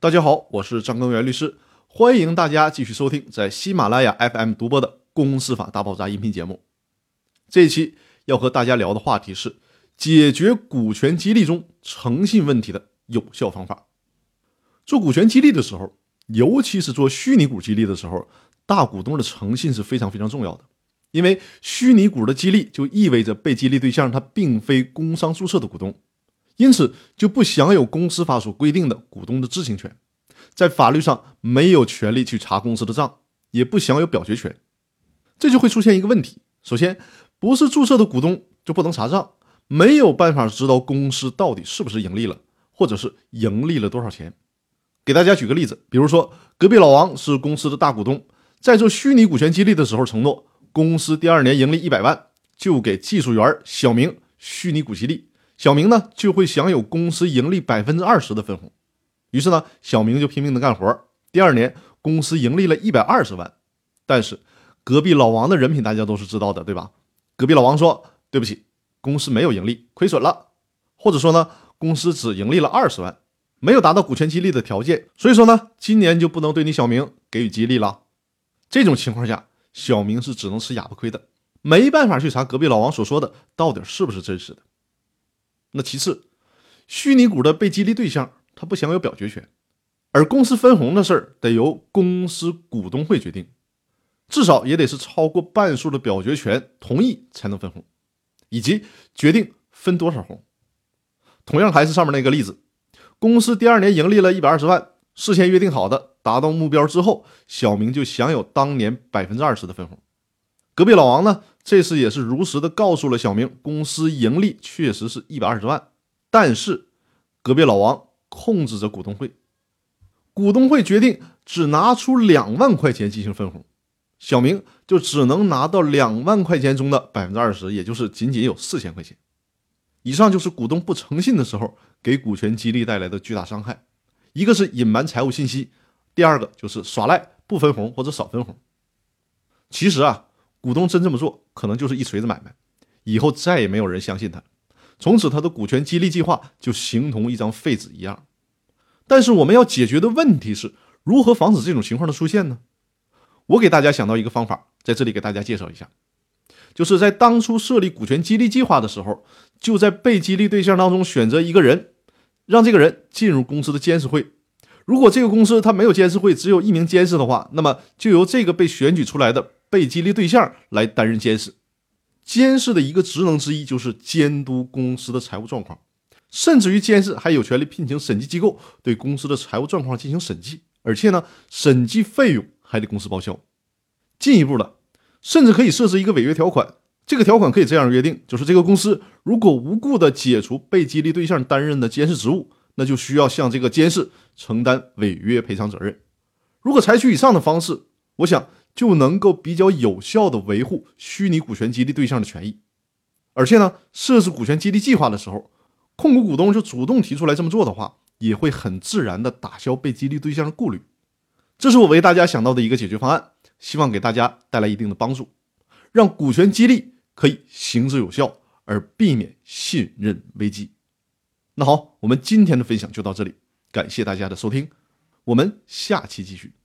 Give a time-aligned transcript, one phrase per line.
[0.00, 1.56] 大家好，我是张根源律师，
[1.88, 6.62] 欢迎大家继续收听在喜马拉雅 FM 独播的《公司法大爆炸》音频节目。
[7.48, 9.56] 这一期要和大家聊的话题是
[9.96, 13.88] 解决股权激励中诚信问题的有效方法。
[14.86, 18.28] 做股权激励的时候，尤其是做虚拟股激励的时候，
[18.66, 20.62] 大股东的诚信是非常非常重要的。
[21.10, 25.92] 因为虚拟股的激励就意味着被激励对象他并非工商注册的股东。
[26.58, 29.96] 因此，就不享有公司法所规定的股东的知情权，
[30.54, 33.18] 在法律上没有权利去查公司的账，
[33.52, 34.56] 也不享有表决权。
[35.38, 36.98] 这就会出现一个问题：首先，
[37.38, 39.30] 不是注册的股东就不能查账，
[39.68, 42.38] 没有办法知道公司到底是不是盈利了，
[42.72, 44.34] 或者是盈利了多少钱。
[45.04, 48.26] 给大家举个例子，比如说，隔壁老王是公司的大股东，
[48.60, 55.27] 在做虚拟股权激励的时候承诺，公司第二年盈利一百万，就给技术员小明虚拟股激励。
[55.58, 58.70] 小明呢就会享有公司盈利百分之二十的分红，
[59.32, 61.04] 于是呢，小明就拼命的干活。
[61.32, 63.52] 第二年，公司盈利了一百二十万，
[64.06, 64.38] 但是
[64.84, 66.92] 隔壁老王的人品大家都是知道的，对吧？
[67.36, 68.66] 隔壁老王说：“对不起，
[69.00, 70.46] 公司没有盈利，亏损了。”
[70.96, 73.18] 或者说呢，公司只盈利了二十万，
[73.58, 78.02] 没有达到股权激励的条件，所以说呢，今年就不能对你小明给予激励了。
[78.70, 81.26] 这种情况下，小明是只能吃哑巴亏的，
[81.62, 84.62] 没办法去查隔壁老王所说的到底是不是真实的。
[85.72, 86.24] 那其次，
[86.86, 89.48] 虚拟股的被激励对象他不享有表决权，
[90.12, 93.48] 而公司分红的事儿得由公司股东会决定，
[94.28, 97.84] 至少也得是超过半数的表决权同意才能分红，
[98.48, 100.42] 以及决定分多少红。
[101.44, 102.58] 同样还是上面那个例子，
[103.18, 109.98] 公司第二年盈利了一百二十万，事先约定好的达到目标之后，小明就享有当年百分之二十的分红。
[110.74, 111.42] 隔壁老王呢？
[111.68, 115.88] 这次也是如实的告诉了小明，公司盈利确实是一百二十万，
[116.30, 116.88] 但是
[117.42, 119.34] 隔壁老王控制着股东会，
[120.32, 123.66] 股东会决定只拿出两万块钱进行分红，
[124.18, 129.18] 小明就只能拿到两万块钱中的百分之二十，也就是仅仅有四千块钱。
[130.04, 133.84] 以上就是股东不诚信的时候给股权激励带来的巨大伤害，
[134.32, 135.68] 一个是隐瞒财务信息，
[136.14, 138.58] 第二个就是耍赖不分红或者少分红。
[139.68, 140.24] 其实啊。
[140.68, 142.54] 股东真这么做，可能就是一锤子买卖，
[143.04, 144.42] 以后再也没有人相信他，
[144.98, 148.26] 从此他的股权激励计划就形同一张废纸一样。
[149.06, 150.74] 但是我们要解决的问题是
[151.04, 152.58] 如何防止这种情况的出现呢？
[153.46, 155.88] 我给大家想到一个方法，在这里给大家介绍一下，
[156.74, 159.24] 就是在当初设立股权激励计划的时候，
[159.58, 161.92] 就在被激励对象当中选择一个人，
[162.44, 164.32] 让这个人进入公司的监事会。
[164.84, 169.52] 如果这个公司他没有监事会，只有一名监事的话，那么就由这个被选举出来的。
[169.70, 171.54] 被激励对象来担任监事，
[172.24, 175.78] 监事的一个职能之一就是监督公司的财务状况，
[176.30, 183.38] 甚至于监事还有权利聘请审计机构对公司的财务状况进行审计，而且呢，审计费用还得公司报销。
[184.18, 184.74] 进一步的，
[185.20, 186.74] 甚至可以设置一个违约条款，
[187.06, 196.00] 这个条款可以这样约定：就是这个公司如果无故的解除被激励对象担任的监事职务，那就需要向这个监事承担违约赔偿责任。
[196.60, 197.82] 如果采取以上的方式，
[198.16, 198.48] 我想。
[198.78, 202.60] 就能够比较有效的维护虚拟股权激励对象的权益，
[203.32, 205.50] 而且呢，设置股权激励计划的时候，
[205.96, 210.82] 控股股东就主动提出来这么做的话，也会很自然的打消被激励对象的顾虑。
[211.58, 215.28] 这是我为大家想到的一个解决方案，希望给大家带来一定的帮助，
[215.90, 220.70] 让股权激励可以行之有效，而避免信任危机。
[221.56, 223.34] 那好，我们今天的分享就到这里，
[223.72, 224.68] 感谢大家的收听，
[225.24, 226.57] 我们下期继续。